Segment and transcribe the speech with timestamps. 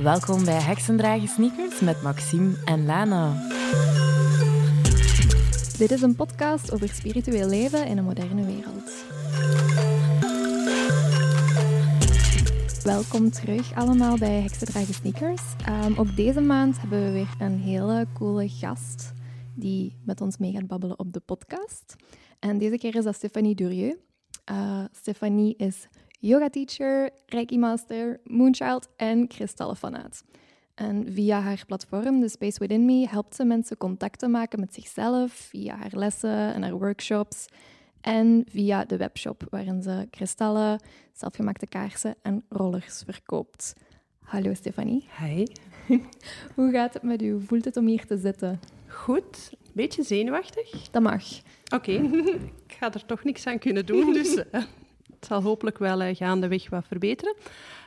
[0.00, 3.48] Welkom bij Heksendragen Sneakers met Maxime en Lana.
[5.78, 9.04] Dit is een podcast over spiritueel leven in een moderne wereld.
[12.84, 15.42] Welkom terug allemaal bij Heksendragen Sneakers.
[15.68, 19.12] Um, ook deze maand hebben we weer een hele coole gast
[19.54, 21.96] die met ons mee gaat babbelen op de podcast.
[22.38, 23.98] En deze keer is dat Stephanie Durieux.
[24.50, 25.88] Uh, Stephanie is
[26.24, 30.24] yoga teacher, reiki master, moonchild en kristallenfanaat.
[30.74, 34.74] En via haar platform, The Space Within Me, helpt ze mensen contact te maken met
[34.74, 37.46] zichzelf via haar lessen en haar workshops.
[38.00, 40.80] En via de webshop, waarin ze kristallen,
[41.12, 43.74] zelfgemaakte kaarsen en rollers verkoopt.
[44.20, 45.08] Hallo Stefanie.
[45.18, 45.44] Hi.
[46.56, 47.40] Hoe gaat het met u?
[47.40, 48.60] Voelt het om hier te zitten?
[48.86, 49.52] Goed.
[49.72, 50.90] Beetje zenuwachtig.
[50.90, 51.24] Dat mag.
[51.74, 51.92] Oké.
[52.66, 54.62] ik ga er toch niks aan kunnen doen, dus uh,
[55.24, 57.34] het zal hopelijk wel uh, gaandeweg wat verbeteren.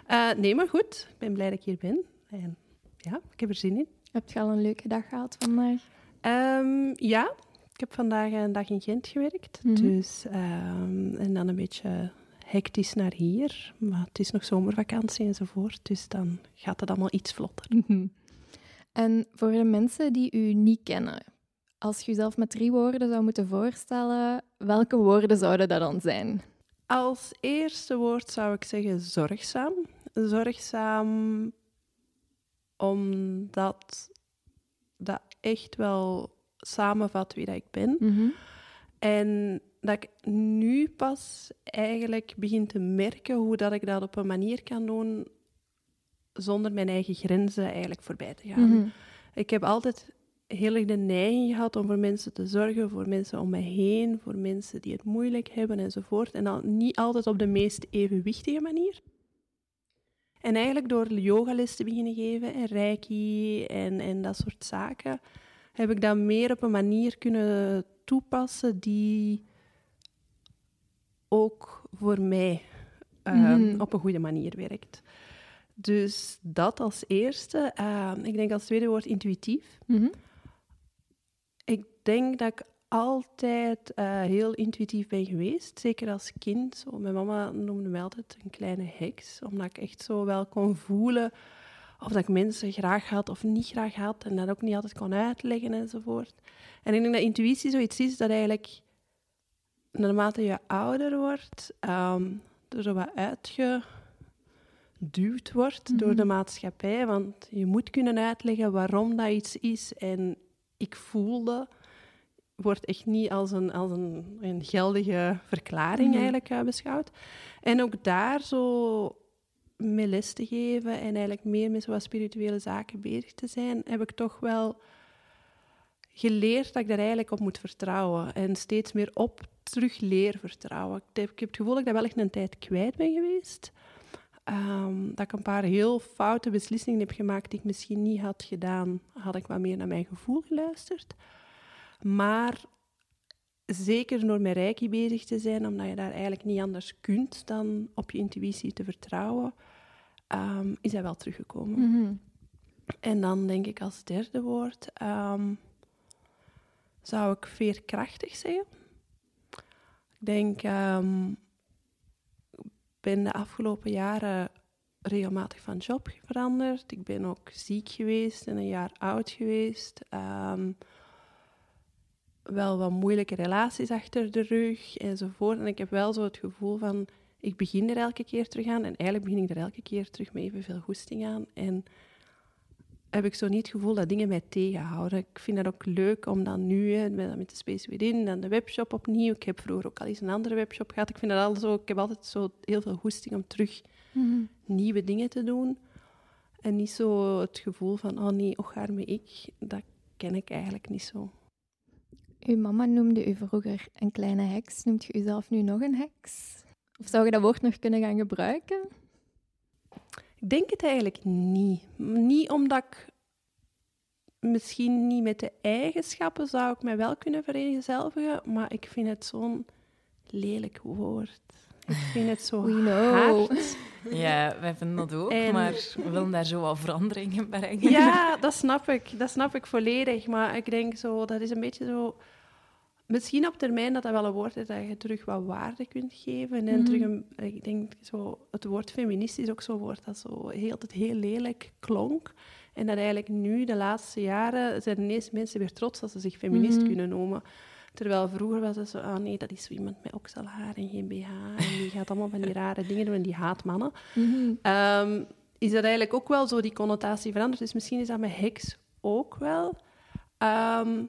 [0.09, 1.07] Uh, nee, maar goed.
[1.09, 2.05] Ik ben blij dat ik hier ben.
[2.29, 2.57] En
[2.97, 3.87] ja, ik heb er zin in.
[4.11, 5.81] Heb je al een leuke dag gehad vandaag?
[6.21, 7.31] Um, ja,
[7.73, 9.59] ik heb vandaag een dag in Gent gewerkt.
[9.63, 9.83] Mm -hmm.
[9.83, 12.11] Dus, um, en dan een beetje
[12.45, 13.73] hectisch naar hier.
[13.77, 15.79] Maar het is nog zomervakantie enzovoort.
[15.83, 17.65] Dus dan gaat het allemaal iets vlotter.
[17.69, 18.11] Mm -hmm.
[18.91, 21.23] En voor de mensen die u niet kennen,
[21.77, 26.41] als je jezelf met drie woorden zou moeten voorstellen, welke woorden zouden dat dan zijn?
[26.87, 29.73] Als eerste woord zou ik zeggen zorgzaam.
[30.13, 31.51] Zorgzaam
[32.77, 34.09] omdat
[34.97, 37.95] dat echt wel samenvat wie dat ik ben.
[37.99, 38.33] Mm -hmm.
[38.99, 44.27] En dat ik nu pas eigenlijk begin te merken hoe dat ik dat op een
[44.27, 45.27] manier kan doen
[46.33, 48.59] zonder mijn eigen grenzen eigenlijk voorbij te gaan.
[48.59, 48.91] Mm -hmm.
[49.33, 50.13] Ik heb altijd
[50.47, 54.19] heel erg de neiging gehad om voor mensen te zorgen, voor mensen om mij heen,
[54.19, 56.31] voor mensen die het moeilijk hebben enzovoort.
[56.31, 59.01] En dan niet altijd op de meest evenwichtige manier.
[60.41, 65.19] En eigenlijk door yogales te beginnen geven en reiki en, en dat soort zaken,
[65.71, 69.45] heb ik dat meer op een manier kunnen toepassen die
[71.27, 72.61] ook voor mij
[73.23, 73.81] uh, mm.
[73.81, 75.01] op een goede manier werkt.
[75.73, 77.73] Dus dat als eerste.
[77.79, 79.79] Uh, ik denk als tweede woord intuïtief.
[79.85, 80.11] Mm -hmm.
[81.67, 85.79] Ik denk dat ik altijd uh, heel intuïtief ben geweest.
[85.79, 86.77] Zeker als kind.
[86.77, 89.39] Zo, mijn mama noemde mij altijd een kleine heks.
[89.41, 91.31] Omdat ik echt zo wel kon voelen
[91.99, 94.23] of dat ik mensen graag had of niet graag had.
[94.23, 96.33] En dat ook niet altijd kon uitleggen enzovoort.
[96.83, 98.79] En ik denk dat intuïtie zoiets is dat eigenlijk
[99.91, 103.81] naarmate je ouder wordt, um, er zo wat uitgeduwd
[105.53, 105.97] wordt mm -hmm.
[105.97, 107.05] door de maatschappij.
[107.05, 109.93] Want je moet kunnen uitleggen waarom dat iets is.
[109.93, 110.37] En
[110.77, 111.67] ik voelde
[112.55, 116.13] wordt echt niet als een, als een, een geldige verklaring -hmm.
[116.13, 117.11] eigenlijk uh, beschouwd.
[117.61, 119.15] En ook daar zo
[119.75, 124.01] mee les te geven en eigenlijk meer met zo'n spirituele zaken bezig te zijn, heb
[124.01, 124.79] ik toch wel
[126.13, 128.33] geleerd dat ik daar eigenlijk op moet vertrouwen.
[128.33, 130.97] En steeds meer op terug leer vertrouwen.
[130.97, 133.13] Ik heb, ik heb het gevoel dat ik dat wel echt een tijd kwijt ben
[133.13, 133.71] geweest.
[134.49, 138.43] Um, dat ik een paar heel foute beslissingen heb gemaakt die ik misschien niet had
[138.43, 141.15] gedaan, had ik wat meer naar mijn gevoel geluisterd.
[142.01, 142.61] Maar
[143.65, 147.87] zeker door met reiki bezig te zijn, omdat je daar eigenlijk niet anders kunt dan
[147.93, 149.53] op je intuïtie te vertrouwen,
[150.27, 151.79] um, is dat wel teruggekomen.
[151.79, 152.19] Mm -hmm.
[152.99, 155.59] En dan denk ik als derde woord, um,
[157.01, 158.65] zou ik veerkrachtig zeggen.
[159.49, 161.37] Ik denk, um,
[163.07, 164.49] ben de afgelopen jaren
[165.01, 166.91] regelmatig van job veranderd.
[166.91, 170.01] Ik ben ook ziek geweest en een jaar oud geweest.
[170.13, 170.77] Um,
[172.43, 175.59] wel wat moeilijke relaties achter de rug enzovoort.
[175.59, 177.07] En ik heb wel zo het gevoel van,
[177.39, 178.83] ik begin er elke keer terug aan.
[178.83, 181.45] En eigenlijk begin ik er elke keer terug met evenveel goesting aan.
[181.53, 181.83] En
[183.17, 185.19] heb ik zo niet het gevoel dat dingen mij tegenhouden.
[185.19, 188.93] Ik vind dat ook leuk om dan nu, met de Space Within, dan de webshop
[188.93, 189.33] opnieuw.
[189.33, 191.09] Ik heb vroeger ook al eens een andere webshop gehad.
[191.09, 194.23] Ik vind dat al zo, ik heb altijd zo heel veel goesting om terug mm
[194.23, 194.49] -hmm.
[194.75, 195.77] nieuwe dingen te doen.
[196.61, 199.49] En niet zo het gevoel van, oh nee, och arme ik.
[199.59, 199.81] Dat
[200.17, 201.31] ken ik eigenlijk niet zo.
[202.39, 204.83] Uw mama noemde u vroeger een kleine heks.
[204.83, 206.63] Noemt je uzelf nu nog een heks?
[206.99, 208.87] Of zou je dat woord nog kunnen gaan gebruiken?
[210.39, 211.81] Ik denk het eigenlijk niet.
[211.97, 213.05] Niet omdat ik
[214.39, 219.25] misschien niet met de eigenschappen zou ik mij wel kunnen vereenzelvigen, maar ik vind het
[219.25, 219.65] zo'n
[220.29, 221.41] lelijk woord.
[221.87, 223.13] Ik vind het zo We know.
[223.13, 223.77] hard.
[224.09, 225.53] Ja, wij vinden dat ook, en...
[225.53, 227.89] maar we willen daar zo wat verandering in brengen.
[227.89, 229.19] Ja, dat snap ik.
[229.19, 230.27] Dat snap ik volledig.
[230.27, 232.15] Maar ik denk zo, dat is een beetje zo...
[233.07, 236.13] misschien op termijn dat dat wel een woord is dat je terug wat waarde kunt
[236.13, 236.67] geven.
[236.67, 236.83] En Mhm.
[236.83, 240.75] terug een, ik denk zo, het woord feminist is ook zo'n woord dat zo heel,
[240.79, 242.33] het heel lelijk klonk.
[242.73, 246.37] En dat eigenlijk nu, de laatste jaren, zijn ineens mensen weer trots dat ze zich
[246.37, 246.85] feminist Mhm.
[246.87, 247.41] kunnen noemen.
[247.93, 251.07] Terwijl vroeger was het zo, ah nee, dat is zo iemand met okselhaar en geen
[251.07, 251.29] BH.
[251.57, 253.91] En die gaat allemaal van die rare dingen doen en die haat mannen.
[254.15, 254.51] Mhm.
[254.61, 255.23] Ehm,
[255.57, 257.59] is dat eigenlijk ook wel zo die connotatie veranderd.
[257.59, 259.77] Dus misschien is dat met heks ook wel.
[260.37, 261.03] Ehm,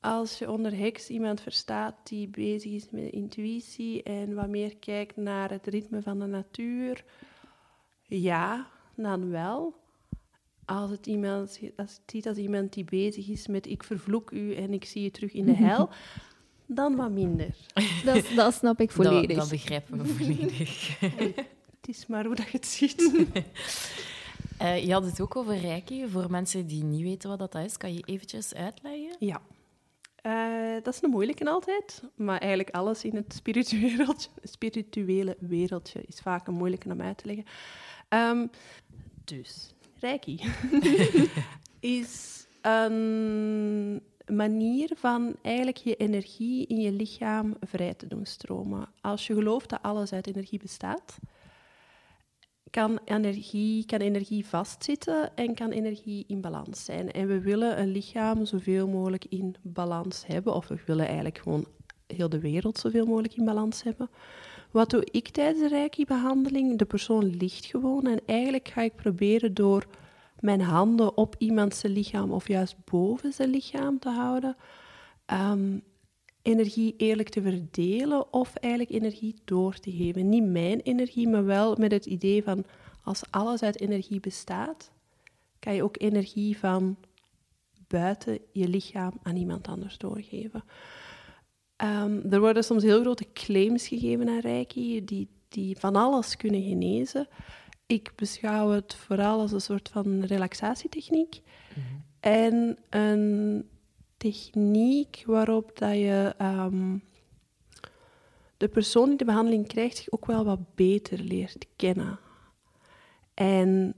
[0.00, 5.16] als je onder heks iemand verstaat die bezig is met intuïtie en wat meer kijkt
[5.16, 7.04] naar het ritme van de natuur,
[8.02, 8.66] ja,
[8.96, 9.74] dan wel.
[10.64, 14.54] Als het iemand als het ziet als iemand die bezig is met ik vervloek u
[14.54, 15.88] en ik zie je terug in de hel,
[16.66, 17.54] dan wat minder.
[18.04, 19.26] Dat, dat snap ik volledig.
[19.26, 20.98] Dat, dat begrijpen we volledig.
[21.80, 23.26] Het is maar hoe dat je het ziet.
[24.58, 26.08] Eh, je had het ook over reiki.
[26.08, 29.16] Voor mensen die niet weten wat dat is, kan je eventjes uitleggen?
[29.18, 29.40] Ja.
[30.22, 36.02] Eh, dat is een moeilijke altijd, maar eigenlijk alles in het spirituele wereldje, spirituele wereldje
[36.06, 37.44] is vaak een moeilijke om uit te leggen.
[38.08, 38.46] Ehm,
[39.24, 40.40] dus, Reiki
[41.80, 48.88] is een manier van eigenlijk je energie in je lichaam vrij te doen stromen.
[49.00, 51.18] Als je gelooft dat alles uit energie bestaat,
[52.70, 57.12] kan energie, kan energie vastzitten en kan energie in balans zijn.
[57.12, 61.66] En we willen een lichaam zoveel mogelijk in balans hebben, of we willen eigenlijk gewoon
[62.06, 64.10] heel de wereld zoveel mogelijk in balans hebben.
[64.70, 66.78] Wat doe ik tijdens de Reiki-behandeling?
[66.78, 69.86] De persoon ligt gewoon en eigenlijk ga ik proberen door
[70.40, 74.56] mijn handen op iemands lichaam of juist boven zijn lichaam te houden,
[75.26, 75.78] ehm,
[76.48, 80.28] energie eerlijk te verdelen of eigenlijk energie door te geven.
[80.28, 82.64] Niet mijn energie, maar wel met het idee van
[83.02, 84.90] als alles uit energie bestaat,
[85.58, 86.96] kan je ook energie van
[87.86, 90.64] buiten je lichaam aan iemand anders doorgeven.
[91.76, 96.62] Ehm, er worden soms heel grote claims gegeven aan Reiki die, die van alles kunnen
[96.62, 97.28] genezen.
[97.86, 101.40] Ik beschouw het vooral als een soort van relaxatietechniek
[102.20, 103.64] en een
[104.18, 106.96] techniek waarop dat je ehm,
[108.56, 112.18] de persoon die de behandeling krijgt zich ook wel wat beter leert kennen.
[113.34, 113.94] En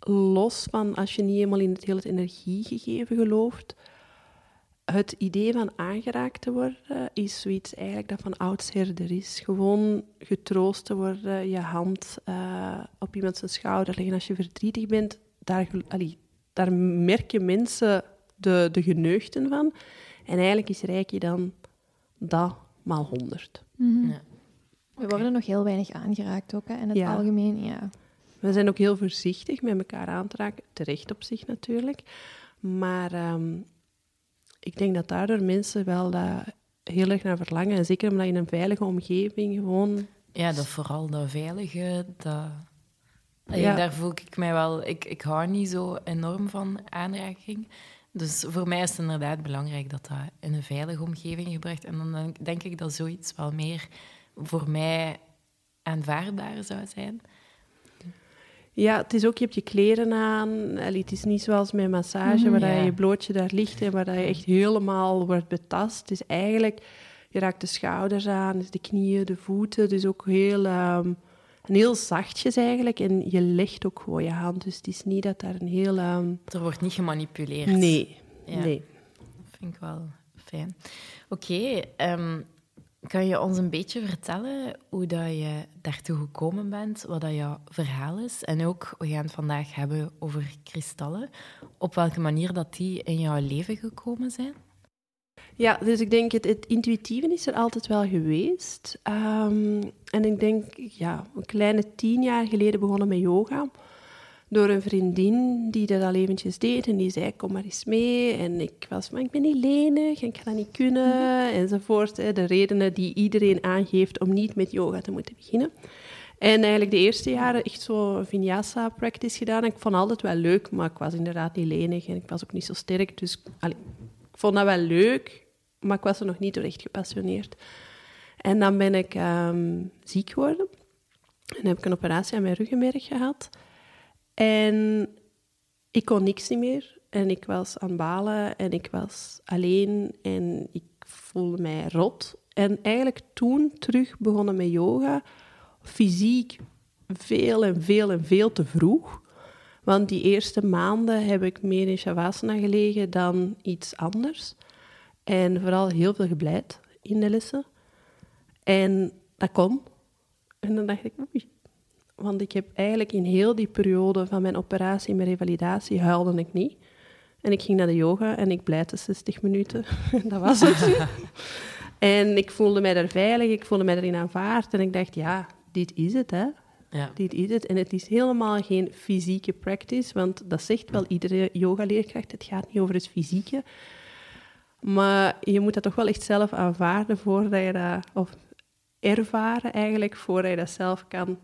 [0.00, 3.76] los van als je niet helemaal in het hele energiegegeven gelooft,
[4.84, 9.40] het idee van aangeraakt te worden is zoiets eigenlijk dat van oudsher er is.
[9.40, 14.86] Gewoon getroost te worden, je hand eh, op iemand zijn schouder leggen als je verdrietig
[14.86, 15.18] bent.
[15.38, 16.18] Daar, allee,
[16.52, 18.04] daar merken mensen
[18.36, 19.72] de, de geneugten van.
[20.26, 21.52] En eigenlijk is Reiki dan
[22.18, 23.64] dat maal honderd.
[23.76, 24.08] Mhm.
[24.08, 24.20] Ja.
[24.94, 27.14] We worden nog heel weinig aangeraakt ook, hè, in het Ja.
[27.16, 27.64] algemeen.
[27.64, 27.88] Ja.
[28.38, 30.64] We zijn ook heel voorzichtig met elkaar aan te raken.
[30.72, 32.02] Terecht op zich natuurlijk.
[32.60, 33.56] Maar ehm,
[34.60, 36.42] ik denk dat daardoor mensen wel dat
[36.82, 37.76] heel erg naar verlangen.
[37.76, 40.06] En zeker omdat je in een veilige omgeving gewoon...
[40.32, 42.50] Ja, dat vooral dat veilige, dat...
[43.46, 43.76] Allee, Ja.
[43.76, 44.86] Daar voel ik mij wel...
[44.86, 47.68] Ik, ik hou niet zo enorm van aanraking.
[48.16, 51.84] Dus voor mij is het inderdaad belangrijk dat dat in een veilige omgeving gebracht.
[51.84, 53.88] En dan denk- ik dat zoiets wel meer
[54.36, 55.16] voor mij
[55.82, 57.20] aanvaardbaar zou zijn.
[58.72, 60.78] Ja, het is ook, je hebt je kleren aan.
[60.78, 64.26] Allee, het is niet zoals met massage, waar je blootje daar ligt en waar je
[64.26, 66.00] echt helemaal wordt betast.
[66.00, 66.80] Het is eigenlijk,
[67.30, 69.88] je raakt de schouders aan, dus de knieën, de voeten.
[69.88, 71.12] Dus ook heel, ehm,
[71.68, 73.00] een heel zachtjes eigenlijk.
[73.00, 74.64] En je legt ook gewoon je hand.
[74.64, 75.98] Dus het is niet dat daar een heel...
[75.98, 77.66] ehm, Er wordt niet gemanipuleerd.
[77.70, 78.58] nee, Ja.
[78.58, 78.84] nee.
[79.18, 80.02] Dat vind ik wel
[80.36, 80.76] fijn.
[81.28, 82.40] Oké, ehm,
[83.00, 87.58] kan je ons een beetje vertellen hoe dat je daartoe gekomen bent, wat dat jouw
[87.64, 88.44] verhaal is?
[88.44, 91.30] En ook, we gaan het vandaag hebben over kristallen.
[91.78, 94.54] Op welke manier dat die in jouw leven gekomen zijn?
[95.56, 98.98] Ja, dus ik denk, het, het intuïtieve is er altijd wel geweest.
[99.02, 103.70] Ehm, en ik denk, ja, een kleine tien jaar geleden begonnen met yoga.
[104.48, 106.86] Door een vriendin die dat al eventjes deed.
[106.86, 108.32] En die zei, kom maar eens mee.
[108.32, 111.52] En ik was, maar ik ben niet lenig en ik ga dat niet kunnen.
[111.52, 112.16] Enzovoort.
[112.16, 112.32] Hè.
[112.32, 115.70] De redenen die iedereen aangeeft om niet met yoga te moeten beginnen.
[116.38, 119.62] En eigenlijk de eerste jaren echt zo vinyasa-practice gedaan.
[119.62, 122.08] En ik vond altijd wel leuk, maar ik was inderdaad niet lenig.
[122.08, 123.18] En ik was ook niet zo sterk.
[123.18, 123.76] Dus allee,
[124.32, 125.45] ik vond dat wel leuk,
[125.80, 127.56] maar ik was er nog niet door echt gepassioneerd.
[128.36, 130.68] En dan ben ik ehm, ziek geworden.
[131.60, 133.50] En heb ik een operatie aan mijn ruggenmerg gehad.
[134.34, 135.08] En
[135.90, 136.98] ik kon niks niet meer.
[137.10, 142.34] En ik was aan balen en ik was alleen en ik voelde mij rot.
[142.52, 145.22] En eigenlijk toen terug begonnen met yoga,
[145.82, 146.58] fysiek
[147.08, 149.22] veel en veel en veel te vroeg.
[149.84, 154.54] Want die eerste maanden heb ik meer in Shavasana gelegen dan iets anders.
[155.26, 157.64] En vooral heel veel gebleid in de lessen.
[158.62, 159.80] En dat kon.
[160.60, 161.48] En dan dacht ik, oei.
[162.14, 166.38] Want ik heb eigenlijk in heel die periode van mijn operatie en mijn revalidatie huilde
[166.38, 166.76] ik niet.
[167.40, 169.84] En ik ging naar de yoga en ik blijte 60 minuten.
[170.24, 171.08] dat was het.
[171.98, 174.74] en ik voelde mij daar veilig, ik voelde mij erin aanvaard.
[174.74, 176.46] En ik dacht, ja, dit is het, hè.
[176.90, 177.10] Ja.
[177.14, 177.66] Dit is het.
[177.66, 182.32] En het is helemaal geen fysieke practice, want dat zegt wel iedere yogaleerkracht.
[182.32, 183.62] Het gaat niet over het fysieke.
[184.86, 188.06] Maar je moet dat toch wel echt zelf aanvaarden voordat je dat...
[188.12, 188.30] Of
[189.00, 191.38] ervaren eigenlijk, voordat je dat zelf kan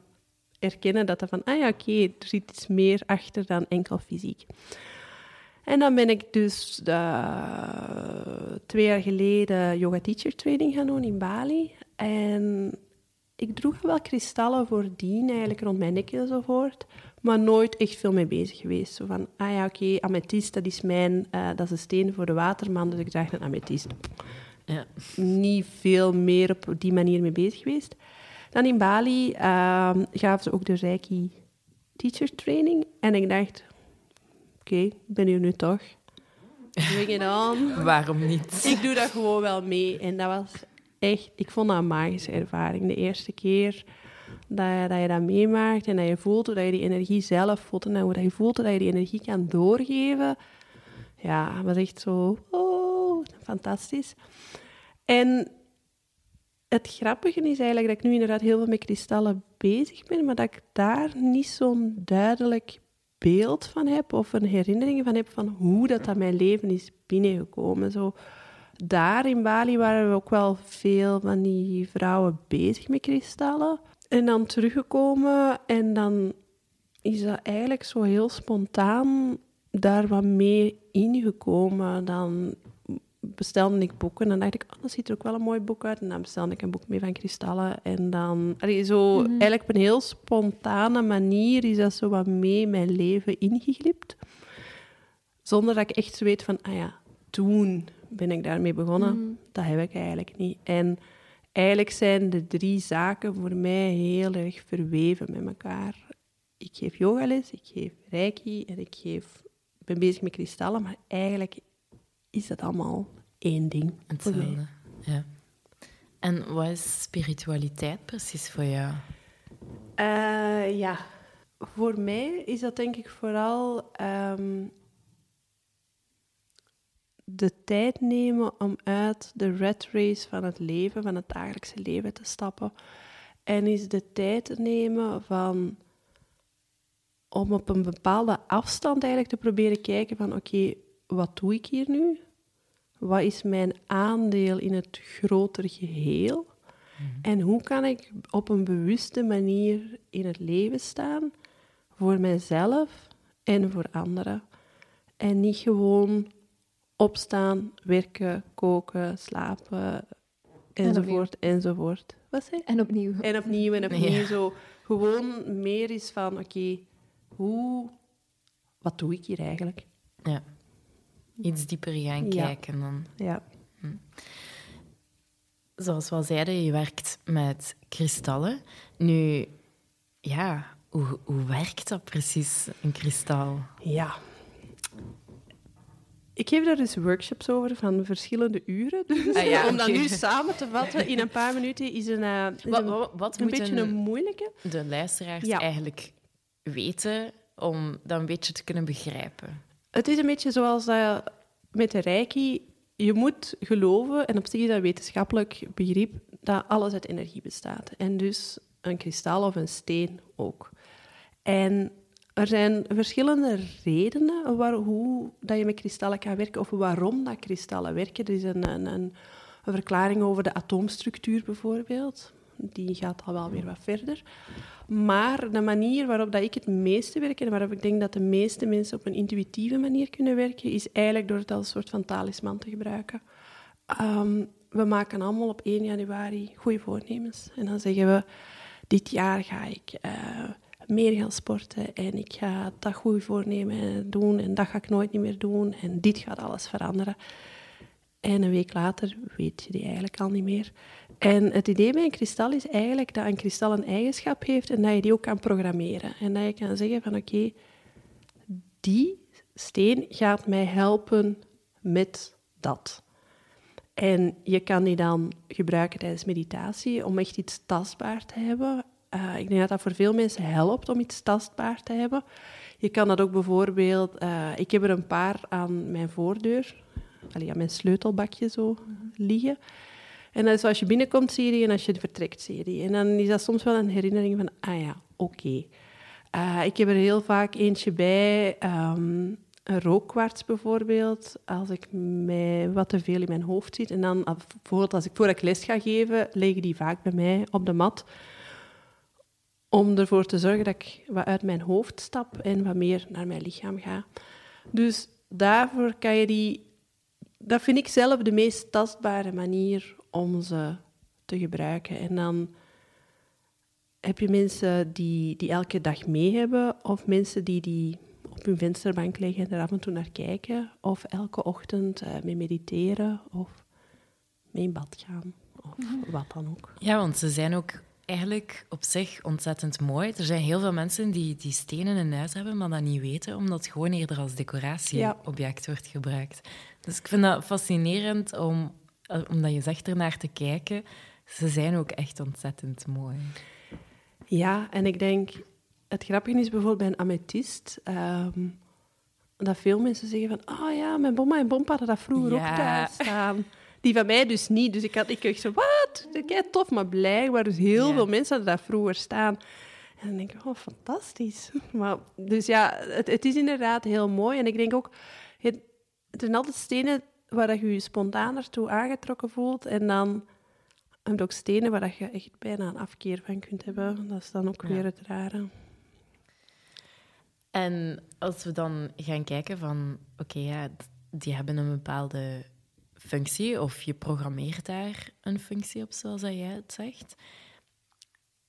[0.58, 1.06] erkennen.
[1.06, 4.46] Dat dat van, ah ja, oké, er zit iets meer achter dan enkel fysiek.
[5.64, 11.18] En dan ben ik dus de, twee jaar geleden yoga teacher training gaan doen in
[11.18, 11.72] Bali.
[11.96, 12.74] En
[13.36, 16.86] ik droeg wel kristallen voordien, eigenlijk rond mijn nek enzovoort.
[17.22, 18.94] Maar nooit echt veel mee bezig geweest.
[18.94, 21.26] Zo van, ah ja, oké, amethyst, dat is mijn...
[21.30, 23.86] eh, dat is een steen voor de waterman, dus ik dacht een amethyst.
[24.64, 24.86] Ja.
[25.16, 27.96] Niet veel meer op die manier mee bezig geweest.
[28.50, 31.30] Dan in Bali ehm, gaven ze ook de Reiki
[31.96, 32.86] teacher training.
[33.00, 33.64] En ik dacht,
[34.60, 35.80] oké, ik ben hier nu toch.
[36.70, 37.74] Bring it on.
[37.84, 38.64] Waarom niet?
[38.64, 39.98] Ik doe dat gewoon wel mee.
[39.98, 40.52] En dat was
[40.98, 42.86] echt, ik vond dat een magische ervaring.
[42.86, 43.84] De eerste keer
[44.54, 47.20] dat je dat, je dat meemaakt en dat je voelt hoe dat je die energie
[47.20, 50.36] zelf voelt en hoe dat je voelt dat je die energie kan doorgeven.
[51.16, 54.14] Ja, dat was echt zo, oh, fantastisch.
[55.04, 55.50] En
[56.68, 60.34] het grappige is eigenlijk dat ik nu inderdaad heel veel met kristallen bezig ben, maar
[60.34, 62.80] dat ik daar niet zo'n duidelijk
[63.18, 66.90] beeld van heb of een herinnering van heb van hoe dat aan mijn leven is
[67.06, 67.90] binnengekomen.
[67.90, 68.14] Zo,
[68.84, 73.80] daar in Bali waren we ook wel veel van die vrouwen bezig met kristallen.
[74.12, 76.32] En dan teruggekomen en dan
[77.02, 79.38] is dat eigenlijk zo heel spontaan
[79.70, 82.04] daar wat mee ingekomen.
[82.04, 82.54] Dan
[83.20, 85.60] bestelde ik boeken en dan dacht ik, oh, dat ziet er ook wel een mooi
[85.60, 86.00] boek uit.
[86.00, 87.82] En dan bestelde ik een boek mee van kristallen.
[87.82, 92.66] En dan, allee, zo, eigenlijk op een heel spontane manier is dat zo wat mee
[92.66, 94.16] mijn leven ingeglipt.
[95.42, 96.94] Zonder dat ik echt zo weet van, ah ja,
[97.30, 99.38] toen ben ik daarmee begonnen.
[99.52, 100.58] Dat heb ik eigenlijk niet.
[100.62, 100.98] En
[101.52, 106.06] eigenlijk zijn de drie zaken voor mij heel erg verweven met elkaar.
[106.56, 109.42] Ik geef yogales, ik geef reiki en ik geef,
[109.78, 111.58] ik ben bezig met kristallen, maar eigenlijk
[112.30, 113.92] is dat allemaal één ding.
[114.06, 114.66] Hetzelfde.
[115.00, 115.24] Ja.
[116.18, 118.94] En wat is spiritualiteit precies voor jou?
[119.94, 120.98] Eh, ja,
[121.58, 124.66] voor mij is dat denk ik vooral ehm,
[127.24, 132.14] de tijd nemen om uit de rat race van het leven, van het dagelijkse leven
[132.14, 132.72] te stappen.
[133.44, 135.76] En is de tijd nemen van
[137.28, 140.74] om op een bepaalde afstand eigenlijk te proberen kijken van oké,
[141.06, 142.20] wat doe ik hier nu?
[142.98, 146.46] Wat is mijn aandeel in het grotere geheel?
[147.22, 151.32] En hoe kan ik op een bewuste manier in het leven staan
[151.90, 153.08] voor mijzelf
[153.42, 154.42] en voor anderen?
[155.16, 156.32] En niet gewoon
[157.02, 160.04] opstaan, werken, koken, slapen,
[160.72, 162.16] enzovoort, enzovoort.
[162.28, 162.62] Wat zei?
[162.64, 163.20] En opnieuw.
[163.20, 164.10] En opnieuw en opnieuw.
[164.10, 164.26] Ja.
[164.26, 164.52] Zo
[164.84, 166.78] gewoon meer is van, oké,
[167.28, 167.90] hoe...
[168.78, 169.86] Wat doe ik hier eigenlijk?
[170.22, 170.42] Ja.
[171.36, 172.44] Iets dieper gaan Ja.
[172.44, 173.06] kijken dan.
[173.16, 173.42] Ja.
[175.76, 178.60] Zoals we al zeiden, je werkt met kristallen.
[178.96, 179.46] Nu,
[180.20, 183.58] ja, hoe, hoe werkt dat precies, een kristal?
[183.80, 184.14] Ja.
[186.34, 189.04] Ik geef daar dus workshops over van verschillende uren.
[189.24, 192.22] Dus Ah ja, om dat nu samen te vatten in een paar minuten is een,
[192.22, 194.52] eh, is Wat, een, wat, wat een beetje een moeilijke.
[194.62, 195.58] de luisteraars Ja.
[195.58, 196.12] eigenlijk
[196.62, 199.62] weten om dat een beetje te kunnen begrijpen?
[199.90, 201.22] Het is een beetje zoals dat
[201.70, 202.66] met de reiki.
[202.96, 207.90] Je moet geloven, en op zich is dat wetenschappelijk begrip, dat alles uit energie bestaat.
[207.96, 210.70] En dus een kristal of een steen ook.
[211.42, 211.92] En
[212.34, 217.38] er zijn verschillende redenen waar, hoe dat je met kristallen kan werken, of waarom dat
[217.38, 218.24] kristallen werken.
[218.24, 219.12] Er is een, een, een,
[219.64, 222.32] verklaring over de atoomstructuur bijvoorbeeld.
[222.56, 224.22] Die gaat al wel weer wat verder.
[224.86, 228.20] Maar de manier waarop dat ik het meeste werk en waarop ik denk dat de
[228.20, 231.90] meeste mensen op een intuïtieve manier kunnen werken, is eigenlijk door het als een soort
[231.90, 233.22] van talisman te gebruiken.
[233.86, 237.50] Ehm, we maken allemaal op 1 januari goede voornemens.
[237.56, 238.24] En dan zeggen we,
[238.86, 240.12] dit jaar ga ik eh,
[240.86, 245.12] meer gaan sporten en ik ga dat goede voornemen doen en dat ga ik nooit
[245.12, 247.16] niet meer doen en dit gaat alles veranderen.
[248.20, 250.72] En een week later weet je die eigenlijk al niet meer.
[251.18, 254.82] En het idee bij een kristal is eigenlijk dat een kristal een eigenschap heeft en
[254.82, 256.12] dat je die ook kan programmeren.
[256.20, 257.52] En dat je kan zeggen van oké,
[258.80, 261.42] die steen gaat mij helpen
[261.80, 263.02] met dat.
[263.94, 268.84] En je kan die dan gebruiken tijdens meditatie om echt iets tastbaar te hebben.
[269.14, 272.24] Uh, ik denk dat dat voor veel mensen helpt om iets tastbaar te hebben.
[272.78, 274.22] Je kan dat ook bijvoorbeeld...
[274.22, 276.74] Uh, ik heb er een paar aan mijn voordeur,
[277.32, 278.76] allee, aan mijn sleutelbakje zo
[279.14, 279.58] liggen.
[280.32, 282.64] En dat is als je binnenkomt, zie je die, en als je vertrekt, zie je
[282.64, 282.82] die.
[282.82, 285.64] En dan is dat soms wel een herinnering van, ah ja, oké.
[286.36, 291.86] Uh, ik heb er heel vaak eentje bij, um, een rookkwarts bijvoorbeeld, als ik
[292.26, 293.90] mij wat te veel in mijn hoofd zit.
[293.90, 294.24] En dan,
[294.62, 297.72] bijvoorbeeld als ik voordat ik les ga geven, liggen die vaak bij mij op de
[297.72, 298.04] mat.
[299.74, 303.26] Om ervoor te zorgen dat ik wat uit mijn hoofd stap en wat meer naar
[303.26, 304.04] mijn lichaam ga.
[304.70, 306.66] Dus daarvoor kan je die...
[307.38, 310.74] Dat vind ik zelf de meest tastbare manier om ze
[311.24, 311.98] te gebruiken.
[311.98, 312.54] En dan
[314.00, 317.98] heb je mensen die, die elke dag mee hebben, of mensen die die
[318.30, 322.08] op hun vensterbank liggen en er af en toe naar kijken, of elke ochtend uh,
[322.22, 323.64] mee mediteren, of
[324.50, 326.10] mee in bad gaan, of mhm.
[326.10, 326.72] wat dan ook.
[326.78, 327.72] Ja, want ze zijn ook
[328.04, 330.12] eigenlijk op zich ontzettend mooi.
[330.16, 333.36] Er zijn heel veel mensen die, die stenen in huis hebben, maar dat niet weten,
[333.36, 336.48] omdat het gewoon eerder als decoratieobject wordt gebruikt.
[336.80, 340.84] Dus ik vind dat fascinerend om, eh, omdat je zegt ernaar te kijken.
[341.26, 343.16] Ze zijn ook echt ontzettend mooi.
[344.26, 345.30] Ja, en ik denk,
[345.88, 348.58] het grappige is bijvoorbeeld bij een amethyst, um,
[349.36, 352.56] dat veel mensen zeggen van, oh ja, mijn bomma en bompa hadden dat vroeger ook
[352.56, 353.44] thuis staan.
[353.82, 354.72] Die van mij dus niet.
[354.72, 356.08] Dus ik had ik zo, wat?
[356.26, 359.38] Kijk, tof, maar blijkbaar dus heel veel mensen hadden dat vroeger staan.
[360.00, 361.50] En dan denk ik, oh, fantastisch.
[361.72, 364.38] Maar, dus ja, het, het is inderdaad heel mooi.
[364.38, 364.90] En ik denk ook,
[365.38, 365.54] het,
[366.10, 369.66] het zijn altijd stenen waar je je spontaan naartoe aangetrokken voelt.
[369.66, 370.24] En dan
[371.02, 374.08] heb je ook stenen waar je echt bijna een afkeer van kunt hebben.
[374.08, 375.48] Dat is dan ook weer het rare.
[377.50, 380.68] En als we dan gaan kijken van, oké, ja,
[381.10, 382.44] die hebben een bepaalde
[383.06, 387.14] functie, of je programmeert daar een functie op, zoals jij het zegt.